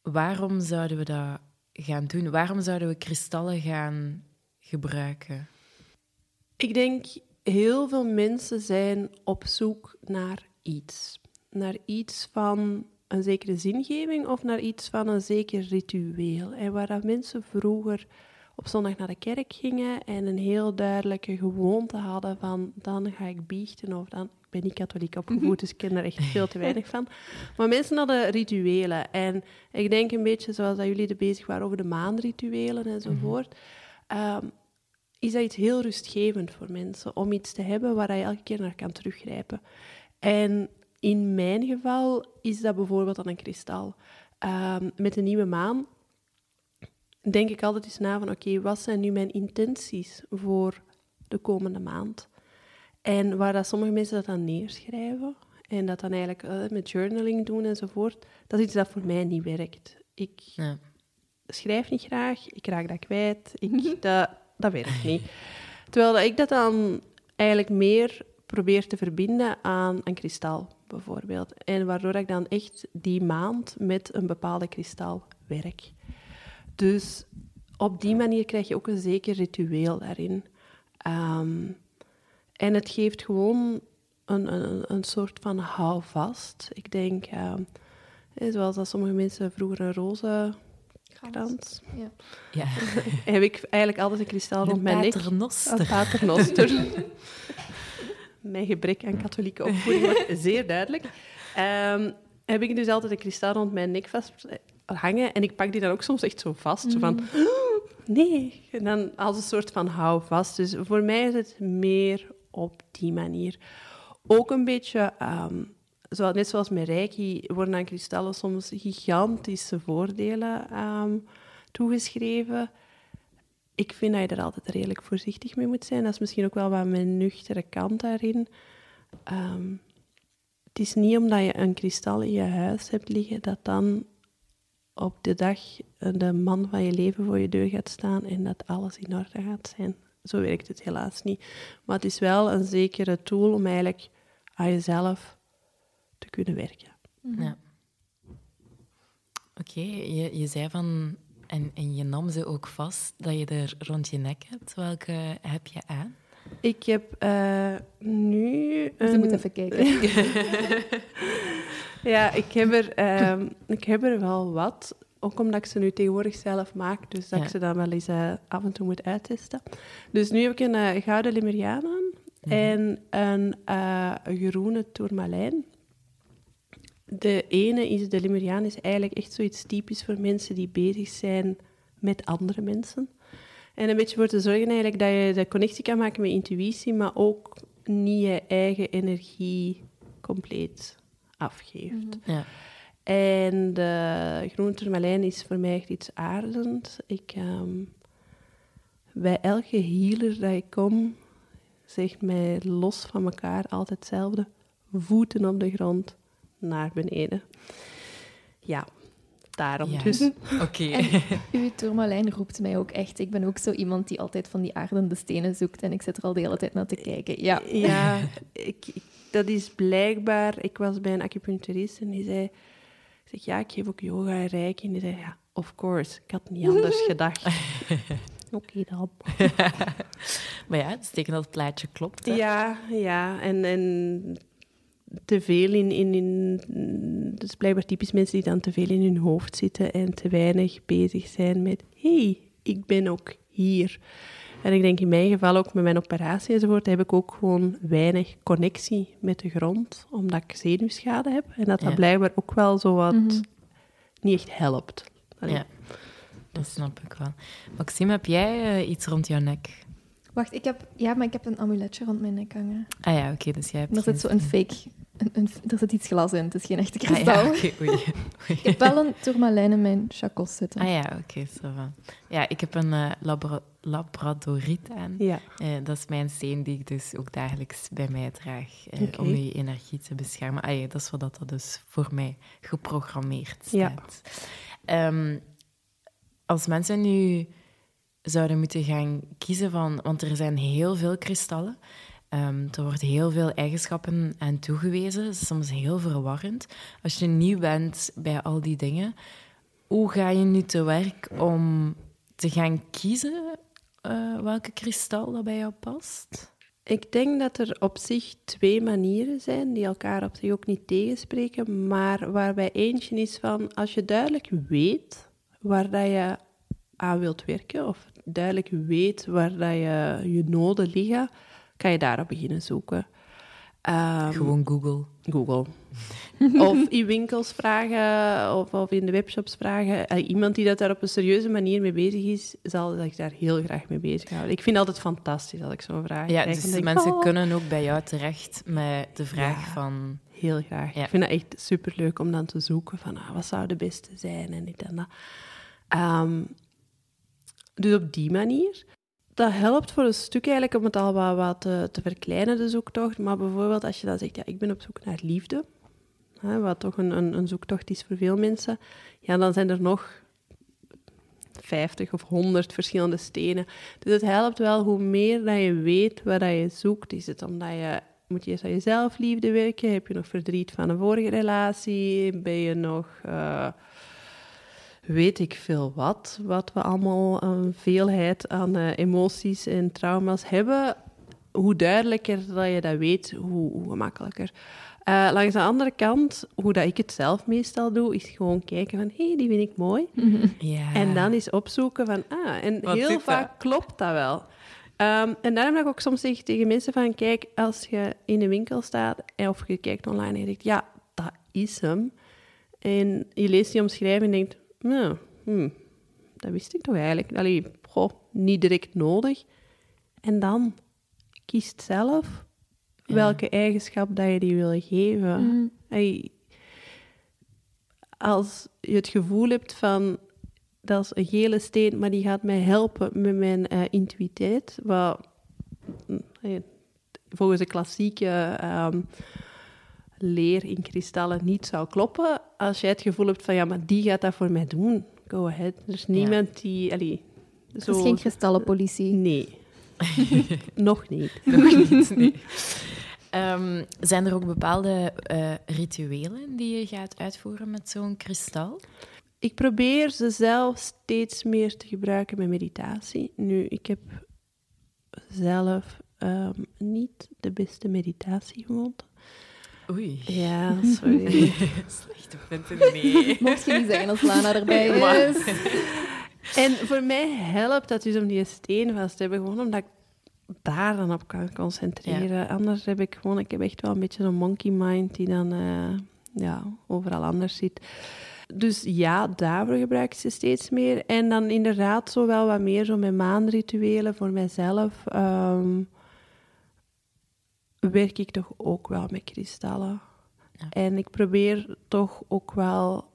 [0.01, 1.39] Waarom zouden we dat
[1.73, 2.31] gaan doen?
[2.31, 4.23] Waarom zouden we kristallen gaan
[4.59, 5.47] gebruiken?
[6.57, 7.05] Ik denk,
[7.43, 11.21] heel veel mensen zijn op zoek naar iets.
[11.49, 16.53] Naar iets van een zekere zingeving of naar iets van een zeker ritueel.
[16.53, 18.07] En waar dat mensen vroeger
[18.55, 23.25] op zondag naar de kerk gingen en een heel duidelijke gewoonte hadden van dan ga
[23.25, 24.23] ik biechten of dan...
[24.25, 27.07] Ik ben niet katholiek opgevoed, dus ik ken er echt veel te weinig van.
[27.57, 29.11] Maar mensen hadden rituelen.
[29.11, 33.55] En ik denk een beetje zoals dat jullie er bezig waren over de maanrituelen enzovoort.
[34.07, 34.51] Um,
[35.19, 38.61] is dat iets heel rustgevend voor mensen om iets te hebben waar je elke keer
[38.61, 39.61] naar kan teruggrijpen.
[40.19, 43.95] En in mijn geval is dat bijvoorbeeld dan een kristal.
[44.39, 45.85] Um, met een nieuwe maan
[47.31, 50.81] denk ik altijd eens na van oké, wat zijn nu mijn intenties voor
[51.27, 52.29] de komende maand?
[53.01, 55.35] En waar dat sommige mensen dat dan neerschrijven
[55.67, 59.23] en dat dan eigenlijk uh, met journaling doen enzovoort, dat is iets dat voor mij
[59.23, 59.97] niet werkt.
[60.13, 60.77] Ik ja.
[61.47, 65.21] schrijf niet graag, ik raak dat kwijt, ik, dat, dat werkt niet.
[65.89, 67.01] Terwijl dat ik dat dan
[67.35, 71.63] eigenlijk meer probeer te verbinden aan een kristal, bijvoorbeeld.
[71.63, 75.91] En waardoor ik dan echt die maand met een bepaalde kristal werk.
[76.75, 77.25] Dus
[77.77, 80.43] op die manier krijg je ook een zeker ritueel daarin.
[80.97, 81.65] Ehm,
[82.53, 83.81] en het geeft gewoon
[84.25, 86.69] een, een, een soort van houvast.
[86.73, 87.53] Ik denk, uh,
[88.51, 90.53] zoals dat sommige mensen vroeger een roze
[91.31, 91.81] krans.
[91.95, 92.11] Ja.
[92.51, 92.65] ja.
[93.33, 95.13] heb ik eigenlijk altijd een kristal rond mijn nek.
[95.13, 96.71] Een paternoster.
[98.41, 101.03] mijn gebrek aan katholieke opvoeding wordt zeer duidelijk.
[101.93, 102.13] Um,
[102.45, 104.33] heb ik dus altijd een kristal rond mijn nek vast
[104.95, 105.33] hangen.
[105.33, 106.91] En ik pak die dan ook soms echt zo vast.
[106.91, 107.47] Zo van, mm.
[108.05, 108.67] nee.
[108.71, 110.55] En dan als een soort van houvast.
[110.55, 113.57] Dus voor mij is het meer op die manier.
[114.27, 115.13] Ook een beetje,
[115.49, 115.73] um,
[116.33, 121.25] net zoals met Reiki, worden aan kristallen soms gigantische voordelen um,
[121.71, 122.69] toegeschreven.
[123.75, 126.03] Ik vind dat je er altijd redelijk voorzichtig mee moet zijn.
[126.03, 128.47] Dat is misschien ook wel wat mijn nuchtere kant daarin.
[129.31, 129.81] Um,
[130.73, 134.05] het is niet omdat je een kristal in je huis hebt liggen, dat dan
[134.93, 135.59] op de dag
[135.97, 139.41] de man van je leven voor je deur gaat staan en dat alles in orde
[139.41, 139.95] gaat zijn.
[140.23, 141.45] Zo werkt het helaas niet.
[141.85, 144.09] Maar het is wel een zekere tool om eigenlijk
[144.53, 145.37] aan jezelf
[146.17, 146.91] te kunnen werken.
[147.21, 147.41] Mhm.
[147.41, 147.57] Ja.
[149.59, 151.15] Oké, je, je zei van,
[151.47, 154.73] en, en je nam ze ook vast, dat je er rond je nek hebt.
[154.73, 156.15] Welke heb je aan?
[156.61, 158.91] Ik heb uh, nu.
[158.97, 159.09] Een...
[159.09, 159.85] Ze moet even kijken.
[162.03, 164.95] ja, ik heb, er, um, ik heb er wel wat.
[165.19, 167.11] Ook omdat ik ze nu tegenwoordig zelf maak.
[167.11, 169.61] Dus dat ik ze dan wel eens uh, af en toe moet uittesten.
[170.11, 172.11] Dus nu heb ik een uh, gouden limeriaan aan.
[172.51, 175.65] en een uh, groene tourmalijn.
[177.05, 181.57] De ene is, de Lemuriaan, is eigenlijk echt zoiets typisch voor mensen die bezig zijn
[181.99, 183.09] met andere mensen.
[183.73, 186.93] En een beetje voor te zorgen eigenlijk dat je de connectie kan maken met intuïtie,
[186.93, 189.83] maar ook niet je eigen energie
[190.21, 190.95] compleet
[191.37, 191.93] afgeeft.
[191.93, 192.31] Mhm.
[192.31, 192.45] Ja.
[193.03, 196.97] En de groene tourmalijn is voor mij echt iets aardend.
[197.07, 197.93] Ik, um,
[199.11, 201.15] bij elke healer dat ik kom,
[201.85, 204.47] zegt mij los van elkaar altijd hetzelfde.
[204.93, 206.15] Voeten op de grond,
[206.59, 207.41] naar beneden.
[208.59, 208.87] Ja,
[209.49, 210.03] daarom Ja.
[210.03, 210.21] dus.
[210.61, 210.99] Oké.
[211.51, 213.19] Uw tourmalijn roept mij ook echt.
[213.19, 216.17] Ik ben ook zo iemand die altijd van die aardende stenen zoekt en ik zit
[216.17, 217.43] er al de hele tijd naar te kijken.
[217.43, 217.61] Ja.
[217.71, 218.19] Ja,
[218.51, 219.01] ik, ik-
[219.33, 220.63] dat is blijkbaar...
[220.63, 222.43] Ik was bij een acupuncturist en die zei...
[222.43, 224.85] Ik zeg, ja, ik geef ook yoga en reiki.
[224.85, 226.19] En die zei, ja, of course.
[226.25, 227.45] Ik had niet anders gedacht.
[228.51, 229.09] Oké dan.
[230.67, 232.25] maar ja, het is teken dat het plaatje klopt.
[232.25, 232.33] hè.
[232.33, 233.41] Ja, ja.
[233.41, 234.37] En, en
[235.25, 236.55] te veel in, in, in...
[237.35, 240.29] Dat is blijkbaar typisch mensen die dan te veel in hun hoofd zitten en te
[240.29, 241.83] weinig bezig zijn met...
[242.01, 243.99] hey, ik ben ook hier.
[244.63, 247.77] En ik denk in mijn geval ook met mijn operatie enzovoort, heb ik ook gewoon
[247.81, 251.45] weinig connectie met de grond, omdat ik zenuwschade heb.
[251.55, 251.95] En dat dat Ja.
[251.95, 253.41] blijkbaar ook wel zo wat Mhm.
[254.21, 255.03] niet echt helpt.
[255.39, 255.53] Allee.
[255.55, 255.65] Ja,
[256.51, 257.33] dat snap ik wel.
[257.77, 259.85] Maxime, heb jij eh, iets rond jouw nek?
[260.33, 262.87] Wacht, ik heb, ja, maar ik heb een amuletje rond mijn nek hangen.
[263.01, 263.97] Ah ja, oké, dus jij hebt...
[263.97, 264.75] Er zit zo een fake...
[265.17, 267.33] Een, een, er zit iets glas in, het is geen echte Ah kristal.
[267.43, 268.03] ja, oké, oei.
[268.47, 270.81] Ik heb wel een tourmalijn in mijn chacos zitten.
[270.81, 271.93] Ah ja, oké, zo van.
[272.29, 275.15] Ja, ik heb een eh, labra labradoriet aan.
[275.17, 275.39] Ja.
[275.57, 279.27] Eh, dat is mijn steen die ik dus ook dagelijks bij mij draag, eh, om
[279.27, 280.61] je energie te beschermen.
[280.63, 283.89] Ah ja, dat is wat dat dus voor mij geprogrammeerd Ja.
[283.91, 284.21] staat.
[284.85, 285.39] Ehm,
[286.45, 287.47] als mensen nu
[288.21, 289.99] zouden moeten gaan kiezen van...
[290.03, 291.77] Want er zijn heel veel kristallen.
[292.29, 295.35] Ehm, er wordt heel veel eigenschappen aan toegewezen.
[295.35, 296.67] Soms heel verwarrend.
[297.01, 299.15] Als je nieuw bent bij al die dingen,
[299.87, 301.95] hoe ga je nu te werk om
[302.35, 303.57] te gaan kiezen
[304.03, 306.53] eh, welke kristal dat bij jou past?
[306.83, 310.87] Ik denk dat er op zich twee manieren zijn die elkaar op zich ook niet
[310.87, 316.37] tegenspreken, maar waarbij eentje is van als je duidelijk weet waar dat je
[316.95, 321.29] aan wilt werken, of duidelijk weet waar dat je, je noden liggen,
[321.77, 323.07] kan je daarop beginnen zoeken.
[323.83, 325.03] Ehm, Gewoon Google.
[325.23, 325.65] Google.
[326.69, 330.07] of in winkels vragen, of, of in de webshops vragen.
[330.07, 333.31] Eh, iemand die dat daar op een serieuze manier mee bezig is, zal zich daar
[333.31, 334.51] heel graag mee bezighouden.
[334.51, 336.55] Ik vind het altijd fantastisch als ik zo'n vraag Ja, krijg.
[336.55, 339.71] dus denk ik, mensen oh, kunnen ook bij jou terecht met de vraag Ja.
[339.73, 340.19] van...
[340.31, 340.93] Heel graag.
[340.93, 341.03] Ja.
[341.03, 344.09] Ik vind het echt superleuk om dan te zoeken van ah, wat zou de beste
[344.15, 345.07] zijn en dit en dat.
[345.87, 346.41] Ehm,
[347.73, 348.85] dus op die manier.
[349.33, 352.69] Dat helpt voor een stuk eigenlijk om het al wat, wat te, te verkleinen, de
[352.69, 353.17] zoektocht.
[353.17, 355.65] Maar bijvoorbeeld als je dan zegt, ja, ik ben op zoek naar liefde,
[356.39, 358.79] hè, wat toch een, een, een zoektocht is voor veel mensen,
[359.19, 360.21] ja, dan zijn er nog
[361.61, 363.65] 50 of 100 verschillende stenen.
[363.99, 367.13] Dus het helpt wel hoe meer dat je weet waar dat je zoekt.
[367.13, 369.93] Is het omdat je moet je eerst aan je zelfliefde werken?
[369.93, 372.37] Heb je nog verdriet van een vorige relatie?
[372.37, 373.67] Ben je nog, eh,
[375.05, 380.95] weet ik veel wat, wat we allemaal een veelheid aan eh, emoties en trauma's hebben?
[381.51, 384.51] Hoe duidelijker dat je dat weet, hoe, hoe gemakkelijker.
[385.03, 388.97] Eh, langs de andere kant, hoe dat ik het zelf meestal doe, is gewoon kijken
[388.97, 390.05] van, hé, hey, die vind ik mooi.
[390.59, 390.93] Ja.
[390.93, 393.57] En dan eens opzoeken van, ah, en Wat heel vaak dat?
[393.57, 394.43] klopt dat wel.
[394.95, 398.41] Ehm, en daarom dat ik ook soms zeg tegen mensen van, kijk, als je in
[398.41, 402.11] een winkel staat en of je kijkt online en je denkt, ja, dat is hem.
[402.79, 405.73] En je leest die omschrijving en denkt, nou, hmm,
[406.35, 407.37] dat wist ik toch eigenlijk.
[407.37, 409.43] Allee, goh, niet direct nodig.
[410.21, 410.73] En dan
[411.45, 412.45] kiest zelf
[413.05, 413.13] Ja.
[413.15, 415.71] welke eigenschap dat je die wil geven.
[415.87, 416.31] Hey,
[418.17, 420.17] als je het gevoel hebt van
[420.81, 425.27] dat is een gele steen, maar die gaat mij helpen met mijn eh, intuïteit, wat
[426.07, 426.59] mm, eh,
[427.29, 429.01] volgens de klassieke ehm,
[430.17, 432.41] leer in kristallen niet zou kloppen.
[432.67, 435.47] Als jij het gevoel hebt van ja, maar die gaat dat voor mij doen, go
[435.47, 435.73] ahead.
[435.87, 436.93] Er is niemand die.
[436.93, 437.21] Allee,
[437.73, 439.13] Het zo, is geen kristallenpolitie.
[439.13, 439.57] Nee.
[440.75, 441.41] Nog niet.
[441.45, 442.33] Nog niet, nee.
[443.29, 448.79] Ehm, zijn er ook bepaalde eh, rituelen die je gaat uitvoeren met zo'n kristal?
[449.39, 453.33] Ik probeer ze zelf steeds meer te gebruiken met meditatie.
[453.35, 453.99] Nu, ik heb
[455.29, 459.03] zelf ehm, niet de beste meditatiegewoonte.
[459.91, 460.21] Oei.
[460.25, 461.51] Ja, sorry.
[461.87, 463.37] Slechte punten, nee.
[463.39, 464.87] Mocht je niet zeggen als Lana erbij
[465.29, 465.43] is.
[466.55, 469.85] en voor mij helpt dat dus om die steen vast te hebben, gewoon omdat ik
[470.61, 472.49] daar dan op kan concentreren.
[472.49, 475.53] Anders heb ik gewoon, ik heb echt wel een beetje een monkey mind die dan
[475.53, 475.99] eh,
[476.45, 477.79] ja, overal anders zit.
[478.55, 481.05] Dus ja, daarvoor gebruik ik ze steeds meer.
[481.05, 484.93] En dan inderdaad zo wel wat meer zo met maanrituelen voor mijzelf.
[485.05, 485.81] ehm,
[487.89, 490.01] werk ik toch ook wel met kristallen.
[490.51, 490.69] Ja.
[490.69, 493.11] En ik probeer toch ook wel...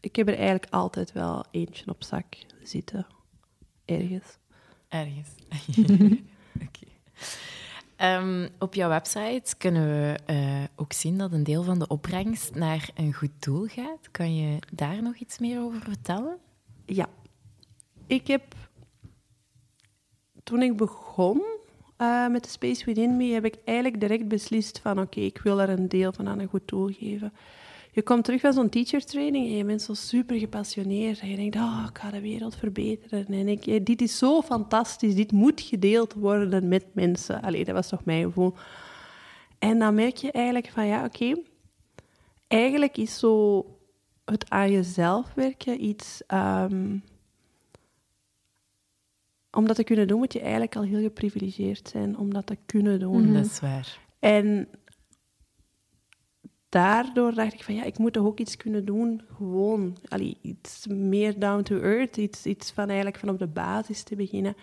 [0.00, 2.24] Ik heb er eigenlijk altijd wel eentje op zak
[2.62, 3.06] zitten.
[3.84, 4.38] Ergens.
[4.88, 5.28] Ergens.
[6.66, 6.86] Oké.
[7.96, 12.54] Ehm, op jouw website kunnen we eh, ook zien dat een deel van de opbrengst
[12.54, 14.10] naar een goed doel gaat.
[14.10, 16.38] Kan je daar nog iets meer over vertellen?
[16.84, 17.08] Ja.
[18.06, 18.54] Ik heb...
[20.42, 21.42] Toen ik begon
[22.02, 25.60] eh, met de Space Within Me, heb ik eigenlijk direct beslist van oké, ik wil
[25.60, 27.32] er een deel van aan een goed doel geven.
[27.92, 31.20] Je komt terug van zo'n teacher training en je bent zo super gepassioneerd.
[31.20, 33.26] En je denkt, oh, ik ga de wereld verbeteren.
[33.26, 37.42] En ik, dit is zo fantastisch, dit moet gedeeld worden met mensen.
[37.42, 38.54] Allee, dat was toch mijn gevoel.
[39.58, 41.34] En dan merk je eigenlijk van, ja, oké.
[42.48, 43.66] eigenlijk is zo
[44.24, 46.22] het aan jezelf werken iets...
[46.26, 46.96] ehm,
[49.52, 52.56] om dat te kunnen doen, moet je eigenlijk al heel geprivilegeerd zijn om dat te
[52.66, 53.22] kunnen doen.
[53.22, 53.32] Mhm.
[53.32, 53.98] Dat is waar.
[54.18, 54.68] En
[56.68, 60.86] daardoor dacht ik van ja, ik moet toch ook iets kunnen doen, gewoon allee, iets
[60.86, 64.56] meer down to earth, iets, iets van eigenlijk van op de basis te beginnen.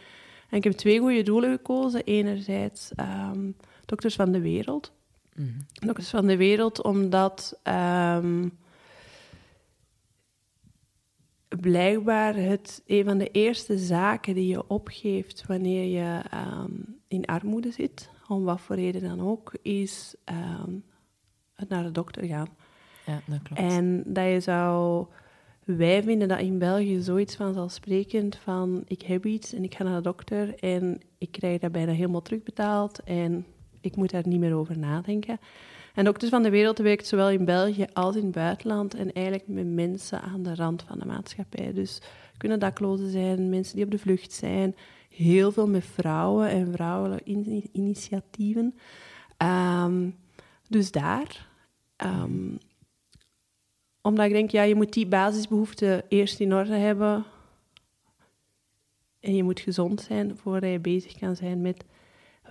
[0.49, 2.03] En ik heb twee goede doelen gekozen.
[2.03, 3.51] Enerzijds ehm,
[3.85, 4.91] Dokters van de Wereld.
[5.35, 5.47] Mhm.
[5.85, 8.47] Dokters van de Wereld, omdat ehm,
[11.49, 16.71] blijkbaar het een van de eerste zaken die je opgeeft wanneer je ehm,
[17.07, 20.71] in armoede zit, om wat voor reden dan ook, is ehm,
[21.53, 22.47] het naar de dokter gaan.
[23.05, 23.61] Ja, dat klopt.
[23.61, 25.05] En dat je zou...
[25.63, 29.95] Wij vinden dat in België zoiets vanzelfsprekend van ik heb iets en ik ga naar
[29.95, 33.45] de dokter en ik krijg dat bijna helemaal terugbetaald en
[33.81, 35.39] ik moet daar niet meer over nadenken.
[35.99, 39.47] En Dokters van de Wereld werkt zowel in België als in het buitenland en eigenlijk
[39.47, 41.73] met mensen aan de rand van de maatschappij.
[41.73, 42.01] Dus
[42.37, 44.75] kunnen daklozen zijn, mensen die op de vlucht zijn,
[45.09, 48.75] heel veel met vrouwen en vrouwelijke in- initiatieven.
[49.37, 50.09] Ehm,
[50.67, 51.47] dus daar.
[51.95, 52.55] ehm,
[54.01, 57.25] omdat ik denk, ja, je moet die basisbehoeften eerst in orde hebben.
[59.19, 61.85] En je moet gezond zijn voordat je bezig kan zijn met...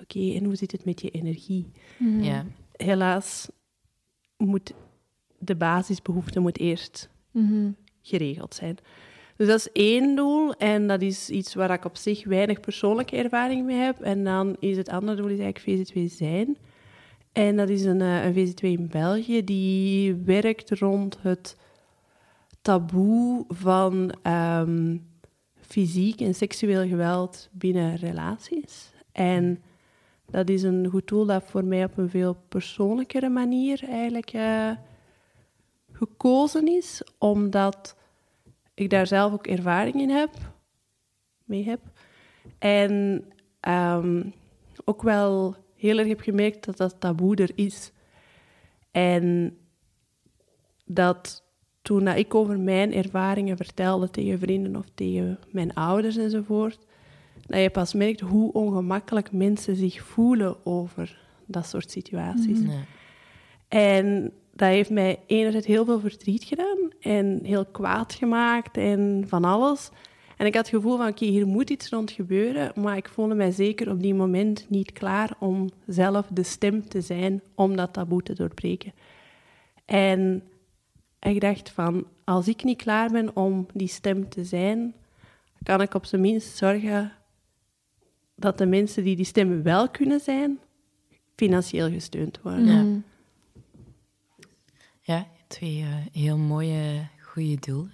[0.00, 1.70] Oké, en hoe zit het met je energie?
[1.98, 2.22] Mhm.
[2.22, 2.44] Ja,
[2.84, 3.48] Helaas
[4.36, 4.72] moet
[5.38, 7.70] de basisbehoefte moet eerst Mhm.
[8.02, 8.76] geregeld zijn.
[9.36, 13.16] Dus dat is één doel en dat is iets waar ik op zich weinig persoonlijke
[13.16, 14.00] ervaring mee heb.
[14.00, 16.56] En dan is het andere doel is eigenlijk VZ2 zijn.
[17.32, 21.56] En dat is een, eh, een VZ2 in België die werkt rond het
[22.62, 24.96] taboe van ehm,
[25.60, 28.90] fysiek en seksueel geweld binnen relaties.
[29.12, 29.62] En
[30.30, 34.70] dat is een goed doel dat voor mij op een veel persoonlijkere manier eigenlijk eh,
[35.92, 37.96] gekozen is, omdat
[38.74, 40.30] ik daar zelf ook ervaring in heb,
[41.44, 41.80] mee heb.
[42.58, 43.24] En
[43.60, 44.22] ehm,
[44.84, 47.92] ook wel heel erg heb gemerkt dat dat taboe er is.
[48.90, 49.56] En
[50.84, 51.44] dat
[51.82, 56.86] toen dat ik over mijn ervaringen vertelde tegen vrienden of tegen mijn ouders enzovoort,
[57.48, 62.58] dat je pas merkt hoe ongemakkelijk mensen zich voelen over dat soort situaties.
[62.58, 62.84] nee.
[63.68, 69.44] En dat heeft mij enerzijds heel veel verdriet gedaan en heel kwaad gemaakt en van
[69.44, 69.90] alles.
[70.36, 73.34] En ik had het gevoel van, oké, hier moet iets rond gebeuren, maar ik voelde
[73.34, 77.92] mij zeker op die moment niet klaar om zelf de stem te zijn om dat
[77.92, 78.92] taboe te doorbreken.
[79.84, 80.42] En
[81.20, 84.94] ik dacht van, als ik niet klaar ben om die stem te zijn,
[85.62, 87.12] kan ik op zijn minst zorgen
[88.38, 90.58] dat de mensen die die stem wel kunnen zijn,
[91.34, 92.66] financieel gesteund worden.
[92.66, 93.02] Ja.
[95.00, 97.92] Ja, twee eh, heel mooie, goede doelen.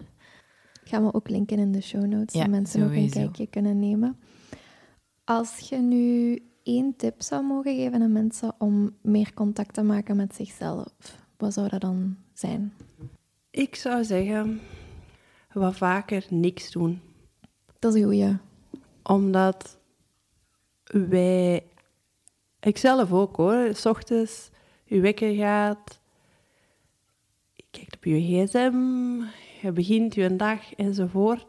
[0.85, 3.79] Gaan we ook linken in de show notes, Ja, zodat mensen ook een kijkje kunnen
[3.79, 4.17] nemen.
[5.25, 10.17] Als je nu één tip zou mogen geven aan mensen om meer contact te maken
[10.17, 10.89] met zichzelf,
[11.37, 12.73] wat zou dat dan zijn?
[13.51, 14.61] Ik zou zeggen,
[15.53, 17.01] wat vaker niks doen.
[17.79, 18.37] Dat is een goeie.
[19.03, 19.79] Omdat
[20.95, 21.63] wij,
[22.61, 24.51] ik zelf ook hoor, s ochtends,
[24.85, 26.01] je wekker gaat,
[27.53, 28.75] je kijkt op je gsm,
[29.63, 31.47] je begint je dag enzovoort.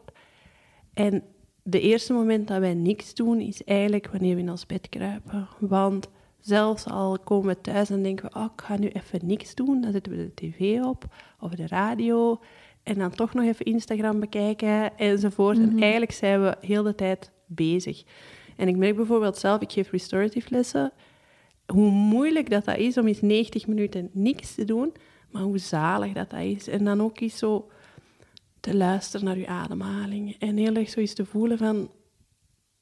[0.94, 1.22] En
[1.62, 5.48] de eerste moment dat wij niks doen, is eigenlijk wanneer we in ons bed kruipen.
[5.58, 6.08] Want
[6.40, 9.80] zelfs al komen we thuis en denken we, oh, ik ga nu even niks doen,
[9.80, 11.04] dan zetten we de tv op
[11.40, 12.40] of de radio
[12.82, 15.58] en dan toch nog even Instagram bekijken enzovoort.
[15.58, 18.04] En eigenlijk zijn we heel de tijd bezig.
[18.56, 20.92] En ik merk bijvoorbeeld zelf, ik geef restorative lessen,
[21.66, 24.92] hoe moeilijk dat, dat is om eens 90 minuten niks te doen,
[25.30, 26.68] maar hoe zalig dat, dat is.
[26.68, 27.70] En dan ook eens zo
[28.60, 30.36] te luisteren naar je ademhaling.
[30.38, 31.90] En heel erg zo eens te voelen van,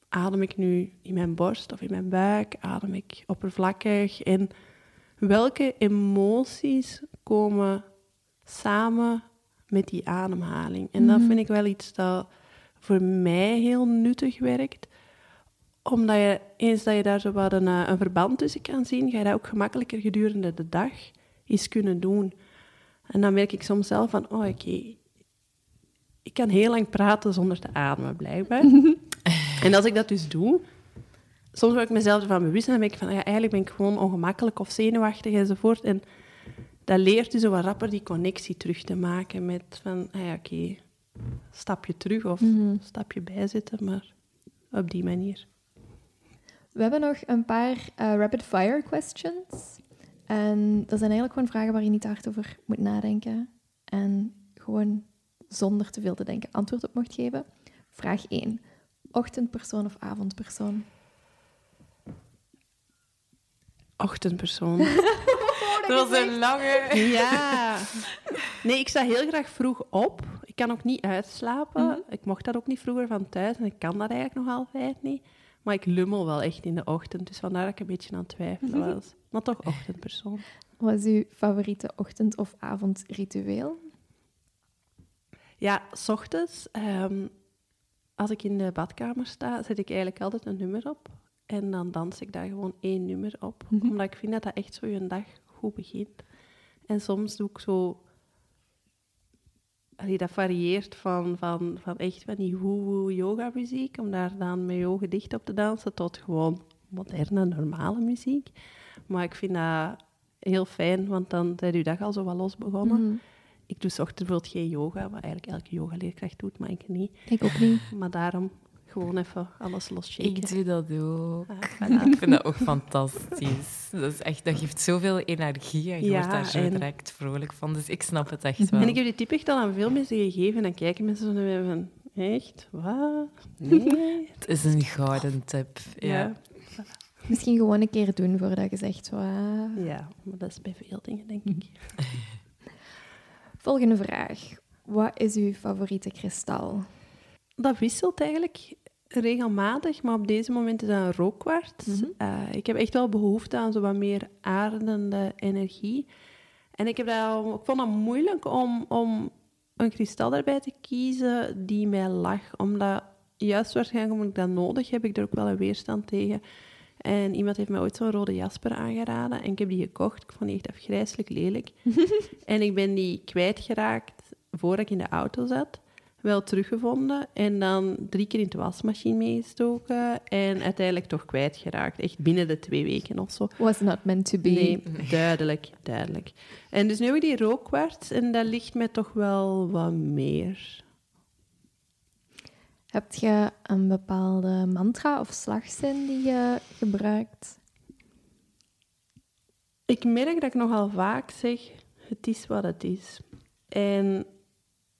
[0.09, 2.55] adem ik nu in mijn borst of in mijn buik?
[2.59, 4.21] Adem ik oppervlakkig?
[4.21, 4.49] En
[5.17, 7.83] welke emoties komen
[8.43, 9.23] samen
[9.67, 10.89] met die ademhaling?
[10.91, 11.27] En dat Mhm.
[11.27, 12.27] vind ik wel iets dat
[12.79, 14.87] voor mij heel nuttig werkt.
[15.89, 19.11] Omdat je, eens dat je daar zo wat een, eh, een verband tussen kan zien,
[19.11, 20.91] ga je dat ook gemakkelijker gedurende de dag
[21.45, 22.33] eens kunnen doen.
[23.07, 24.95] En dan merk ik soms zelf van, oh oké,
[26.23, 28.63] ik kan heel lang praten zonder te ademen, blijkbaar.
[29.63, 30.59] en als ik dat dus doe,
[31.51, 33.69] soms word ik mezelf ervan bewust en dan denk ik van, ja, eigenlijk ben ik
[33.69, 35.81] gewoon ongemakkelijk of zenuwachtig enzovoort.
[35.81, 36.01] En
[36.83, 40.33] dat leert je zo wat rapper die connectie terug te maken met van, ah ja,
[40.33, 40.75] oké,
[41.51, 42.75] stapje terug of Mhm.
[42.79, 44.13] stapje bijzitten, maar
[44.71, 45.47] op die manier.
[46.75, 49.79] We hebben nog een paar eh, rapid-fire questions.
[50.25, 53.49] En dat zijn eigenlijk gewoon vragen waar je niet hard over moet nadenken.
[53.85, 55.05] En gewoon
[55.47, 57.45] zonder te veel te denken antwoord op mocht geven.
[57.91, 58.61] Vraag 1.
[59.11, 60.85] Ochtendpersoon of avondpersoon?
[63.97, 64.77] Ochtendpersoon.
[65.87, 66.89] Dat was een lange...
[66.93, 67.77] ja.
[68.63, 70.21] Nee, ik sta heel graag vroeg op.
[70.43, 71.85] Ik kan ook niet uitslapen.
[71.85, 71.99] Mhm.
[72.09, 75.01] Ik mocht dat ook niet vroeger van thuis en ik kan dat eigenlijk nog altijd
[75.01, 75.23] niet.
[75.65, 78.19] Maar ik lummel wel echt in de ochtend, dus vandaar dat ik een beetje aan
[78.19, 79.13] het twijfelen was.
[79.29, 80.39] Maar toch ochtendpersoon.
[80.77, 83.79] Wat is uw favoriete ochtend- of avondritueel?
[85.57, 87.27] Ja, s ochtends, ehm,
[88.15, 91.09] als ik in de badkamer sta, zet ik eigenlijk altijd een nummer op.
[91.45, 93.63] En dan dans ik daar gewoon één nummer op.
[93.69, 93.87] Mhm.
[93.89, 96.23] Omdat ik vind dat dat echt zo je dag goed begint.
[96.85, 98.01] En soms doe ik zo...
[99.95, 104.65] Allee, dat varieert van, van, van echt van die woe yoga muziek, om daar dan
[104.65, 108.49] met je ogen dicht op te dansen, tot gewoon moderne, normale muziek.
[109.05, 109.95] Maar ik vind dat
[110.39, 113.01] heel fijn, want dan zijn je dag al zo wat los begonnen.
[113.05, 113.15] Mhm.
[113.65, 117.11] Ik doe 's ochtends bijvoorbeeld geen yoga, wat eigenlijk elke yogaleerkracht doet, maar ik niet.
[117.29, 117.79] Ik ook niet.
[117.99, 118.51] Maar daarom
[119.01, 120.35] gewoon even alles losshaken.
[120.35, 121.45] Ik doe dat ook.
[121.47, 122.05] Ah, voilà.
[122.07, 123.89] Ik vind dat ook fantastisch.
[123.91, 127.11] Dat, is echt, dat geeft zoveel energie en je Ja, wordt daar zo en- direct
[127.11, 127.73] vrolijk van.
[127.73, 128.81] Dus ik snap het echt wel.
[128.81, 131.25] En ik heb die tip echt al aan veel mensen gegeven en dan kijken mensen
[131.25, 131.89] zo naar mij van...
[132.23, 132.67] Echt?
[132.71, 133.27] Wat?
[133.57, 134.29] Nee?
[134.39, 135.79] Het is een gouden tip.
[135.97, 136.07] Ja.
[136.07, 136.33] Ja.
[137.27, 139.05] Misschien gewoon een keer doen voordat je zegt...
[139.05, 139.85] zo, ah.
[139.85, 141.65] Ja, maar dat is bij veel dingen, denk ik.
[143.57, 144.39] Volgende vraag.
[144.85, 146.83] Wat is uw favoriete kristal?
[147.55, 148.73] Dat wisselt eigenlijk
[149.07, 151.85] regelmatig, maar op deze moment is dat een rookkwarts.
[151.85, 152.05] Mhm.
[152.17, 156.05] Eh, ik heb echt wel behoefte aan zo wat meer aardende energie.
[156.71, 159.31] En ik, heb dat, ik vond het moeilijk om, om
[159.75, 162.41] een kristal daarbij te kiezen die mij lag.
[162.57, 163.03] Omdat,
[163.37, 166.41] juist waarschijnlijk omdat ik dat nodig heb, ik er ook wel een weerstand tegen.
[166.97, 169.41] En iemand heeft mij ooit zo'n rode jasper aangeraden.
[169.41, 170.23] En ik heb die gekocht.
[170.23, 171.71] Ik vond die echt afgrijselijk lelijk.
[172.45, 175.79] en ik ben die kwijtgeraakt voordat ik in de auto zat.
[176.25, 177.27] Wel teruggevonden.
[177.33, 180.23] En dan drie keer in de wasmachine meegestoken.
[180.23, 181.99] En uiteindelijk toch kwijtgeraakt.
[181.99, 183.47] Echt binnen de twee weken of zo.
[183.57, 184.49] Was not meant to be.
[184.49, 186.31] Nee, duidelijk, duidelijk.
[186.69, 188.11] En dus nu heb ik die rookkwarts.
[188.11, 190.83] En dat ligt mij toch wel wat meer.
[192.85, 197.59] Heb je een bepaalde mantra of slagzin die je gebruikt?
[199.85, 201.59] Ik merk dat ik nogal vaak zeg,
[201.95, 203.19] het is wat het is.
[203.67, 204.25] En